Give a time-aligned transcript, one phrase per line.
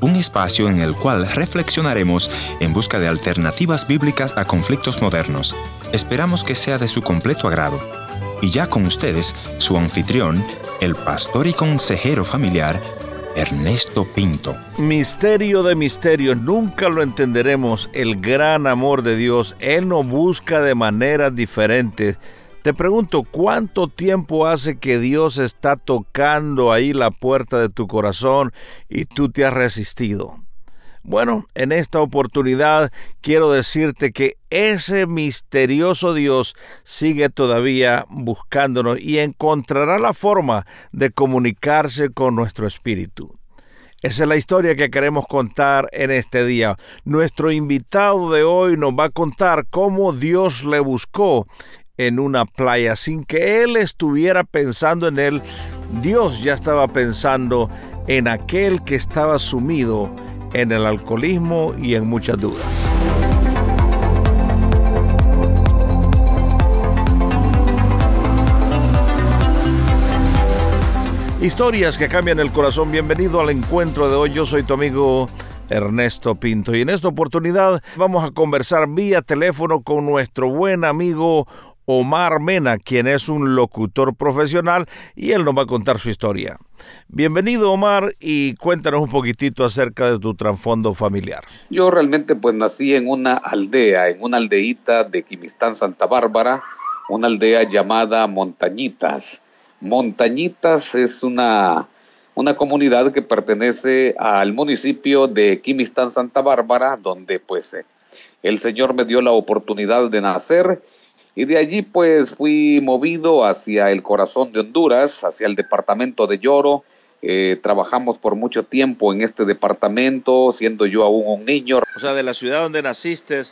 [0.00, 2.28] Un espacio en el cual reflexionaremos
[2.58, 5.54] en busca de alternativas bíblicas a conflictos modernos.
[5.92, 7.78] Esperamos que sea de su completo agrado.
[8.42, 10.44] Y ya con ustedes, su anfitrión,
[10.80, 12.82] el pastor y consejero familiar,
[13.36, 14.56] Ernesto Pinto.
[14.76, 19.54] Misterio de misterios, nunca lo entenderemos, el gran amor de Dios.
[19.60, 22.18] Él nos busca de maneras diferentes
[22.66, 28.52] te pregunto, ¿cuánto tiempo hace que Dios está tocando ahí la puerta de tu corazón
[28.88, 30.42] y tú te has resistido?
[31.04, 32.90] Bueno, en esta oportunidad
[33.20, 42.10] quiero decirte que ese misterioso Dios sigue todavía buscándonos y encontrará la forma de comunicarse
[42.10, 43.32] con nuestro espíritu.
[44.02, 46.76] Esa es la historia que queremos contar en este día.
[47.04, 51.46] Nuestro invitado de hoy nos va a contar cómo Dios le buscó
[51.98, 55.42] en una playa sin que él estuviera pensando en él.
[56.02, 57.70] Dios ya estaba pensando
[58.06, 60.10] en aquel que estaba sumido
[60.52, 62.64] en el alcoholismo y en muchas dudas.
[71.40, 72.90] Historias que cambian el corazón.
[72.90, 74.32] Bienvenido al encuentro de hoy.
[74.32, 75.28] Yo soy tu amigo
[75.68, 76.74] Ernesto Pinto.
[76.74, 81.46] Y en esta oportunidad vamos a conversar vía teléfono con nuestro buen amigo
[81.86, 86.58] Omar Mena, quien es un locutor profesional y él nos va a contar su historia.
[87.06, 91.44] Bienvenido Omar y cuéntanos un poquitito acerca de tu trasfondo familiar.
[91.70, 96.60] Yo realmente pues nací en una aldea, en una aldeíta de Quimistán, Santa Bárbara,
[97.08, 99.40] una aldea llamada Montañitas.
[99.80, 101.86] Montañitas es una,
[102.34, 107.84] una comunidad que pertenece al municipio de Quimistán, Santa Bárbara, donde pues eh,
[108.42, 110.82] el Señor me dio la oportunidad de nacer
[111.36, 116.38] y de allí pues fui movido hacia el corazón de Honduras, hacia el departamento de
[116.38, 116.82] Lloro.
[117.20, 121.80] Eh, trabajamos por mucho tiempo en este departamento, siendo yo aún un niño.
[121.94, 123.42] O sea, de la ciudad donde naciste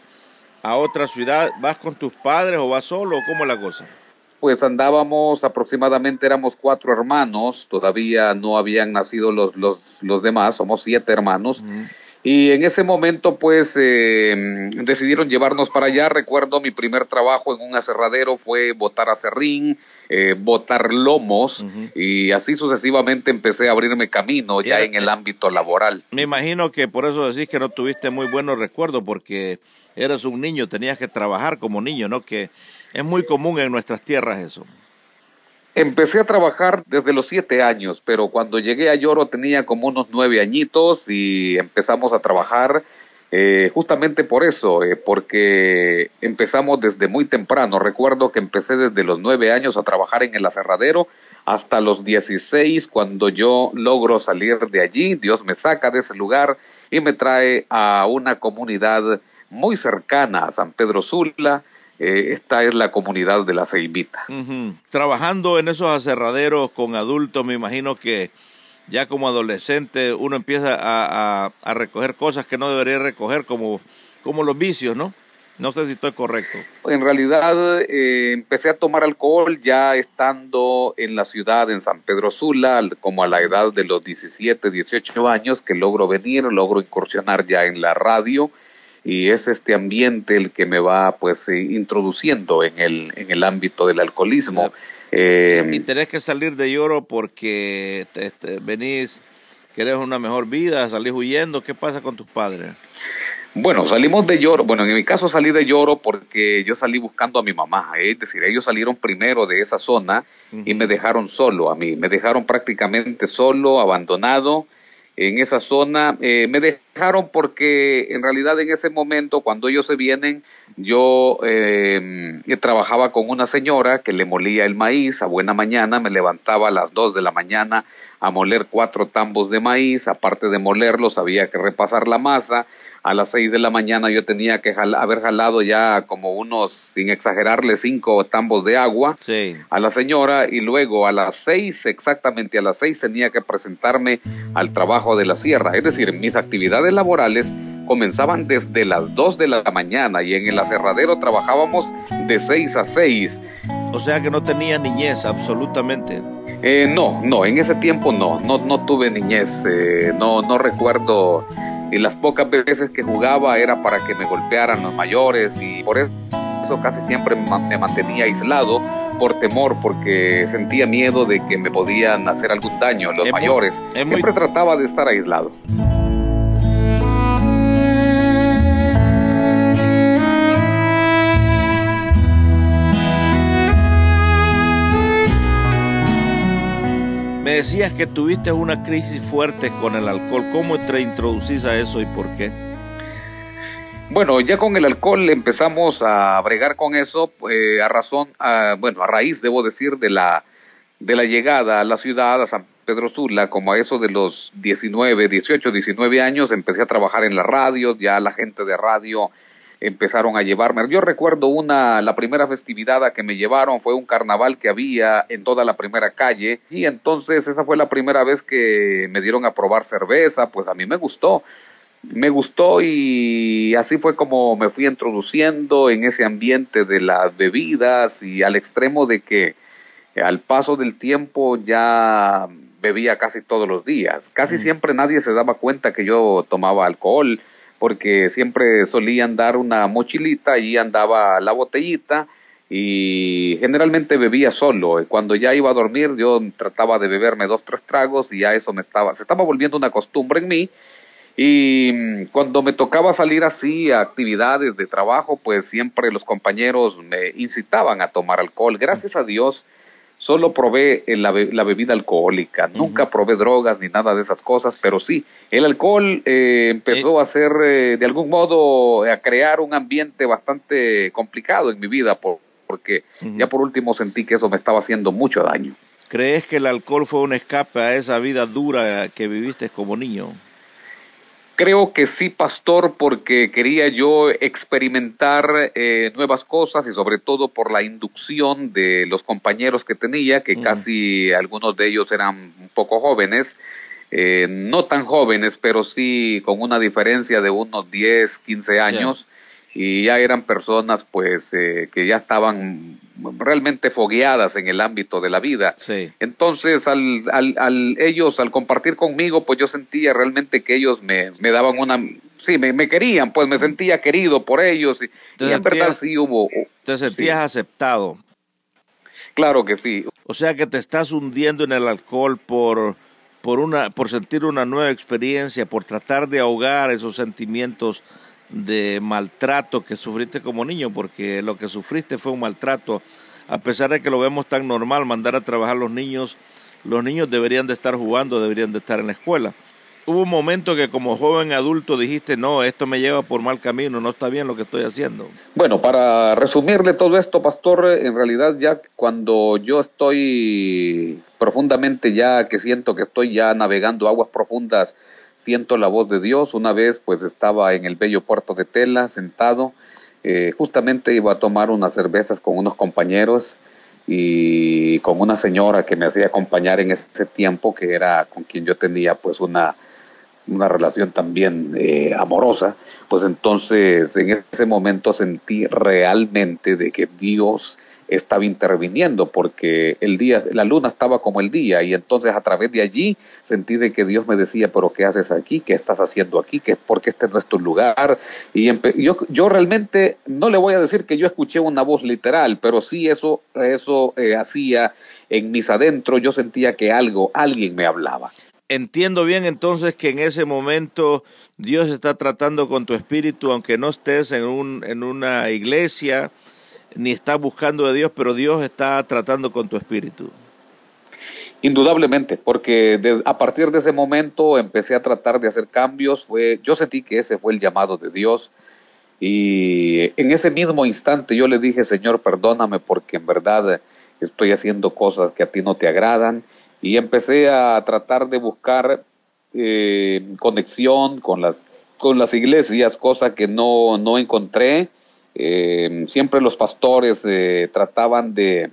[0.63, 3.87] a otra ciudad, ¿vas con tus padres o vas solo cómo es la cosa?
[4.41, 10.83] Pues andábamos aproximadamente, éramos cuatro hermanos, todavía no habían nacido los, los, los demás, somos
[10.83, 11.63] siete hermanos.
[12.27, 14.35] Y en ese momento, pues, eh,
[14.83, 16.09] decidieron llevarnos para allá.
[16.09, 22.57] Recuerdo mi primer trabajo en un aserradero fue botar acerrín, eh, botar lomos, y así
[22.57, 26.03] sucesivamente empecé a abrirme camino ya en el ámbito laboral.
[26.13, 29.59] Me imagino que por eso decís que no tuviste muy buenos recuerdos, porque
[29.95, 32.23] eras un niño, tenías que trabajar como niño, ¿no?
[32.23, 32.49] Que
[32.95, 34.65] es muy común en nuestras tierras eso.
[35.77, 40.07] Empecé a trabajar desde los siete años, pero cuando llegué a Lloro tenía como unos
[40.11, 42.85] nueve añitos y empezamos a trabajar
[43.33, 47.81] eh, justamente por eso, eh, porque empezamos desde muy temprano.
[47.81, 51.09] Recuerdo que empecé desde los nueve años a trabajar en el aserradero
[51.45, 56.57] hasta los dieciséis, cuando yo logro salir de allí, Dios me saca de ese lugar
[56.93, 59.21] y me trae a una comunidad
[59.51, 61.65] muy cercana a San Pedro Sula,
[61.99, 64.27] eh, esta es la comunidad de la Ceibita.
[64.91, 68.31] Trabajando en esos aserraderos con adultos, me imagino que
[68.89, 73.81] ya como adolescente uno empieza a, recoger cosas que no debería recoger, como,
[74.23, 75.15] como los vicios, ¿no?
[75.57, 76.59] No sé si estoy correcto.
[76.87, 82.33] En realidad eh, empecé a tomar alcohol ya estando en la ciudad, en San Pedro
[82.33, 87.47] Sula, como a la edad de los 17, 18 años, que logro venir, logro incursionar
[87.47, 88.51] ya en la radio
[89.05, 93.45] y es este ambiente el que me va pues eh, introduciendo en el, en el
[93.45, 94.73] ámbito del alcoholismo.
[95.13, 99.21] Eh, y tenés que salir de lloro porque te, venís,
[99.77, 102.73] querés una mejor vida, salís huyendo, ¿qué pasa con tus padres?
[103.57, 107.39] Bueno, salimos de lloro, bueno, en mi caso salí de lloro porque yo salí buscando
[107.39, 108.13] a mi mamá, ¿eh?
[108.13, 110.25] es decir, ellos salieron primero de esa zona
[110.65, 114.67] y me dejaron solo a mí, me dejaron prácticamente solo, abandonado,
[115.17, 116.17] en esa zona.
[116.21, 116.81] Eh, me dejaron
[117.33, 120.43] porque en realidad en ese momento, cuando ellos se vienen,
[120.77, 126.11] yo eh, trabajaba con una señora que le molía el maíz a buena mañana, me
[126.11, 127.85] levantaba a las dos de la mañana
[128.21, 132.67] a moler cuatro tambos de maíz, aparte de molerlos había que repasar la masa,
[133.03, 137.11] a las seis de la mañana yo tenía que haber jalado ya como unos, sin
[137.11, 139.17] exagerarle, cinco tambos de agua
[139.69, 144.21] a la señora y luego a las seis, exactamente a las seis tenía que presentarme
[144.55, 145.73] al trabajo de la sierra.
[145.75, 147.53] Es decir, mis actividades laborales
[147.87, 151.93] comenzaban desde las dos de la mañana y en el aserradero trabajábamos
[152.27, 153.41] de seis a seis.
[153.93, 156.21] O sea que no tenía niñez, absolutamente.
[156.63, 161.47] Eh, no, no, en ese tiempo no, no, no tuve niñez, eh, no, no recuerdo
[161.93, 165.99] y las pocas veces que jugaba era para que me golpearan los mayores y por
[165.99, 168.81] eso casi siempre me mantenía aislado
[169.19, 173.81] por temor, porque sentía miedo de que me podían hacer algún daño los mayores.
[173.93, 175.53] Siempre trataba de estar aislado.
[187.55, 190.47] Decías que tuviste una crisis fuerte con el alcohol.
[190.51, 192.51] ¿Cómo te introducís a eso y por qué?
[194.11, 198.31] Bueno, ya con el alcohol empezamos a bregar con eso eh, a razón,
[198.79, 200.45] bueno, a raíz, debo decir, de la,
[200.99, 204.53] de la llegada a la ciudad, a San Pedro Sula, como a eso de los
[204.57, 209.31] 19, 18, 19 años, empecé a trabajar en la radio, ya la gente de radio
[209.87, 210.83] empezaron a llevarme.
[210.89, 215.25] Yo recuerdo una, la primera festividad a que me llevaron fue un carnaval que había
[215.29, 219.45] en toda la primera calle y entonces esa fue la primera vez que me dieron
[219.45, 221.43] a probar cerveza, pues a mí me gustó.
[222.03, 228.23] Me gustó y así fue como me fui introduciendo en ese ambiente de las bebidas
[228.23, 229.55] y al extremo de que
[230.23, 232.47] al paso del tiempo ya
[232.81, 234.31] bebía casi todos los días.
[234.33, 234.59] Casi mm.
[234.59, 237.41] siempre nadie se daba cuenta que yo tomaba alcohol
[237.85, 242.29] porque siempre solían dar una mochilita y andaba la botellita
[242.71, 245.05] y generalmente bebía solo.
[245.07, 248.73] Cuando ya iba a dormir yo trataba de beberme dos, tres tragos y ya eso
[248.73, 250.71] me estaba, se estaba volviendo una costumbre en mí.
[251.37, 256.97] Y mm, cuando me tocaba salir así a actividades de trabajo, pues siempre los compañeros
[256.97, 258.79] me incitaban a tomar alcohol.
[258.79, 259.67] Gracias a Dios,
[260.25, 264.99] solo probé eh, la, bebida alcohólica, nunca probé drogas ni nada de esas cosas, pero
[264.99, 267.23] sí, el alcohol eh, empezó eh.
[267.23, 272.19] a ser, de algún modo, a crear un ambiente bastante complicado en mi vida,
[272.67, 273.05] porque
[273.37, 275.75] ya por último sentí que eso me estaba haciendo mucho daño.
[276.09, 280.33] ¿Crees que el alcohol fue un escape a esa vida dura que viviste como niño?
[281.57, 287.71] Creo que sí, pastor, porque quería yo experimentar eh, nuevas cosas y sobre todo por
[287.71, 293.01] la inducción de los compañeros que tenía, que casi algunos de ellos eran un poco
[293.01, 293.57] jóvenes,
[294.11, 299.29] eh, no tan jóvenes, pero sí con una diferencia de unos 10, 15 años
[299.75, 303.01] y ya eran personas pues eh, que ya estaban
[303.39, 305.75] realmente fogueadas en el ámbito de la vida.
[306.21, 311.33] Entonces, al, al, al, ellos, al compartir conmigo, pues yo sentía realmente que ellos me,
[311.41, 312.01] me daban una,
[312.41, 315.11] sí, me, me, querían, pues me sentía querido por ellos y,
[315.43, 316.49] en verdad sí hubo.
[316.85, 318.19] ¿Te sentías aceptado?
[319.35, 320.05] Claro que sí.
[320.27, 322.95] O sea que te estás hundiendo en el alcohol por,
[323.41, 328.05] por, una, por sentir una nueva experiencia, por tratar de ahogar esos sentimientos
[328.49, 333.03] de maltrato que sufriste como niño, porque lo que sufriste fue un maltrato.
[333.49, 336.37] A pesar de que lo vemos tan normal, mandar a trabajar los niños,
[336.85, 339.55] los niños deberían de estar jugando, deberían de estar en la escuela.
[340.07, 344.03] Hubo un momento que como joven adulto dijiste, no, esto me lleva por mal camino,
[344.03, 345.31] no está bien lo que estoy haciendo.
[345.55, 352.59] Bueno, para resumirle todo esto, pastor, en realidad ya cuando yo estoy profundamente ya, que
[352.59, 354.95] siento que estoy ya navegando aguas profundas
[355.35, 356.55] siento la voz de Dios.
[356.55, 359.73] Una vez pues estaba en el bello puerto de Tela sentado,
[360.23, 363.59] eh, justamente iba a tomar unas cervezas con unos compañeros
[364.07, 368.65] y con una señora que me hacía acompañar en ese tiempo, que era con quien
[368.65, 369.77] yo tenía pues una,
[370.47, 372.77] una relación también eh, amorosa,
[373.09, 380.45] pues entonces en ese momento sentí realmente de que Dios estaba interviniendo porque el día,
[380.53, 384.05] la luna estaba como el día y entonces a través de allí sentí de que
[384.05, 385.61] Dios me decía, pero ¿qué haces aquí?
[385.61, 386.61] ¿Qué estás haciendo aquí?
[386.61, 388.19] ¿Qué, porque este no es tu lugar?
[388.53, 388.71] Y
[389.03, 392.83] yo, yo realmente no le voy a decir que yo escuché una voz literal, pero
[392.83, 394.93] sí eso, eso eh, hacía
[395.31, 398.33] en mis adentro, yo sentía que algo, alguien me hablaba.
[398.75, 401.23] Entiendo bien entonces que en ese momento
[401.59, 406.33] Dios está tratando con tu espíritu, aunque no estés en, un, en una iglesia,
[406.97, 410.29] ni estás buscando de Dios, pero Dios está tratando con tu espíritu.
[411.63, 416.25] Indudablemente, porque a partir de ese momento empecé a tratar de hacer cambios.
[416.25, 418.51] Fue, yo sentí que ese fue el llamado de Dios.
[419.21, 423.81] Y en ese mismo instante yo le dije, Señor, perdóname porque en verdad
[424.21, 426.43] estoy haciendo cosas que a ti no te agradan.
[426.85, 429.05] Y empecé a tratar de buscar
[429.55, 431.65] eh, conexión con las,
[431.97, 434.89] con las iglesias, cosa que no, no encontré.
[435.35, 438.69] Eh, siempre los pastores eh, trataban de,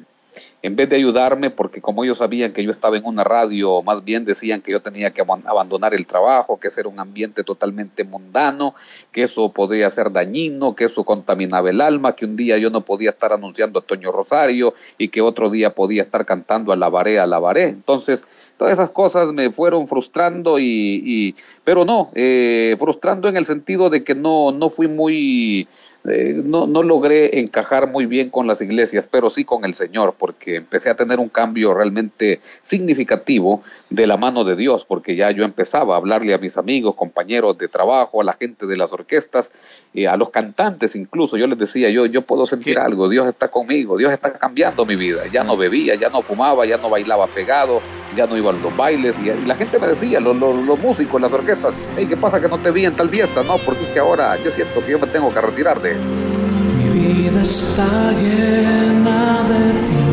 [0.62, 4.04] en vez de ayudarme, porque como ellos sabían que yo estaba en una radio, más
[4.04, 8.04] bien decían que yo tenía que abandonar el trabajo, que ese era un ambiente totalmente
[8.04, 8.76] mundano,
[9.12, 12.82] que eso podría ser dañino, que eso contaminaba el alma, que un día yo no
[12.82, 17.20] podía estar anunciando a Toño Rosario y que otro día podía estar cantando a alabaré,
[17.20, 17.66] alabaré.
[17.66, 18.26] Entonces,
[18.58, 24.04] todas esas cosas me fueron frustrando y, pero no, eh, frustrando en el sentido de
[24.04, 25.68] que no, no fui muy
[26.04, 30.16] eh, no, no logré encajar muy bien con las iglesias, pero sí con el Señor,
[30.18, 35.30] porque empecé a tener un cambio realmente significativo de la mano de Dios, porque ya
[35.30, 38.94] yo empezaba a hablarle a mis amigos, compañeros de trabajo, a la gente de las
[38.94, 39.52] orquestas,
[39.94, 43.50] y a los cantantes incluso, yo les decía, yo, yo puedo sentir algo, Dios está
[43.50, 47.28] conmigo, Dios está cambiando mi vida, ya no bebía, ya no fumaba, ya no bailaba
[47.28, 47.80] pegado,
[48.16, 51.32] ya no iba a los bailes, y, la gente me decía, los, los, músicos, las
[51.32, 53.44] orquestas, hey, ¿qué pasa que no te vi en tal fiesta?
[53.44, 56.88] No, porque es que ahora yo siento que yo me tengo que retirar de Mi
[56.90, 60.08] vida está llena de ti.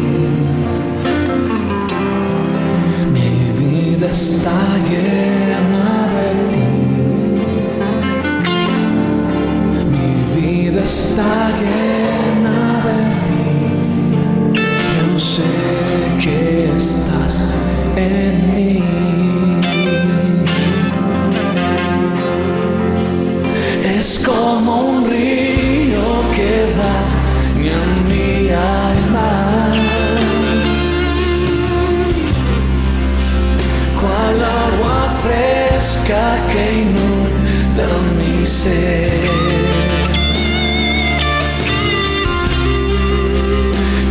[3.13, 4.59] Mi vida está
[4.89, 6.69] llena de ti.
[9.93, 13.47] Mi vida está llena de ti.
[14.97, 15.51] Yo sé
[16.21, 17.45] que estás
[17.97, 19.18] en mí.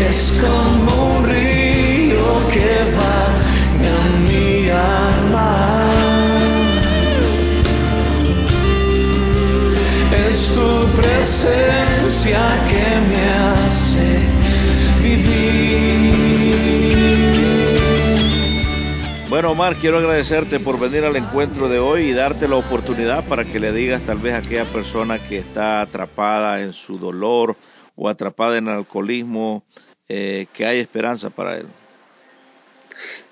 [0.08, 5.92] Es como un río que baña mi alma.
[10.30, 14.20] Es tu presencia que me hace
[15.04, 15.68] vivir.
[19.30, 23.44] Bueno, Omar, quiero agradecerte por venir al encuentro de hoy y darte la oportunidad para
[23.44, 27.58] que le digas tal vez a aquella persona que está atrapada en su dolor
[27.98, 29.66] o atrapada en el alcoholismo
[30.10, 31.68] eh, que hay esperanza para él.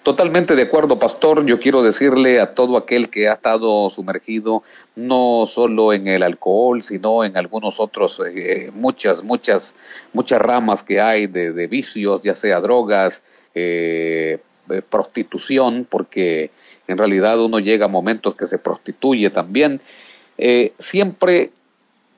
[0.03, 1.45] Totalmente de acuerdo, pastor.
[1.45, 4.61] Yo quiero decirle a todo aquel que ha estado sumergido
[4.95, 9.73] no solo en el alcohol, sino en algunos otros, eh, muchas, muchas,
[10.13, 13.23] muchas ramas que hay de, de vicios, ya sea drogas,
[13.55, 14.39] eh,
[14.89, 16.51] prostitución, porque
[16.87, 19.79] en realidad uno llega a momentos que se prostituye también.
[20.77, 21.51] Siempre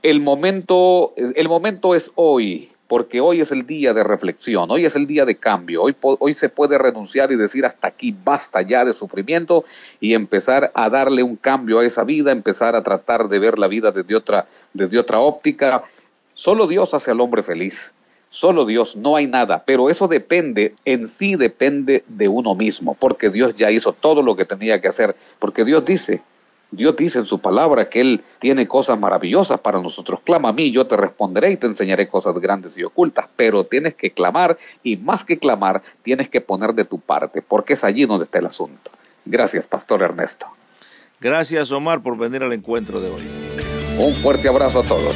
[0.01, 4.95] el momento, el momento es hoy, porque hoy es el día de reflexión, hoy es
[4.95, 8.85] el día de cambio, hoy, hoy se puede renunciar y decir hasta aquí basta ya
[8.85, 9.65] de sufrimiento
[9.99, 13.67] y empezar a darle un cambio a esa vida, empezar a tratar de ver la
[13.67, 15.83] vida desde otra, desde otra óptica.
[16.33, 17.93] Solo Dios hace al hombre feliz,
[18.29, 23.29] solo Dios, no hay nada, pero eso depende, en sí depende de uno mismo, porque
[23.29, 26.21] Dios ya hizo todo lo que tenía que hacer, porque Dios dice,
[26.71, 30.19] Dios dice en su palabra que Él tiene cosas maravillosas para nosotros.
[30.23, 33.95] Clama a mí, yo te responderé y te enseñaré cosas grandes y ocultas, pero tienes
[33.95, 38.05] que clamar y más que clamar, tienes que poner de tu parte, porque es allí
[38.05, 38.91] donde está el asunto.
[39.25, 40.47] Gracias, Pastor Ernesto.
[41.19, 43.23] Gracias, Omar, por venir al encuentro de hoy.
[43.97, 45.15] Un fuerte abrazo a todos.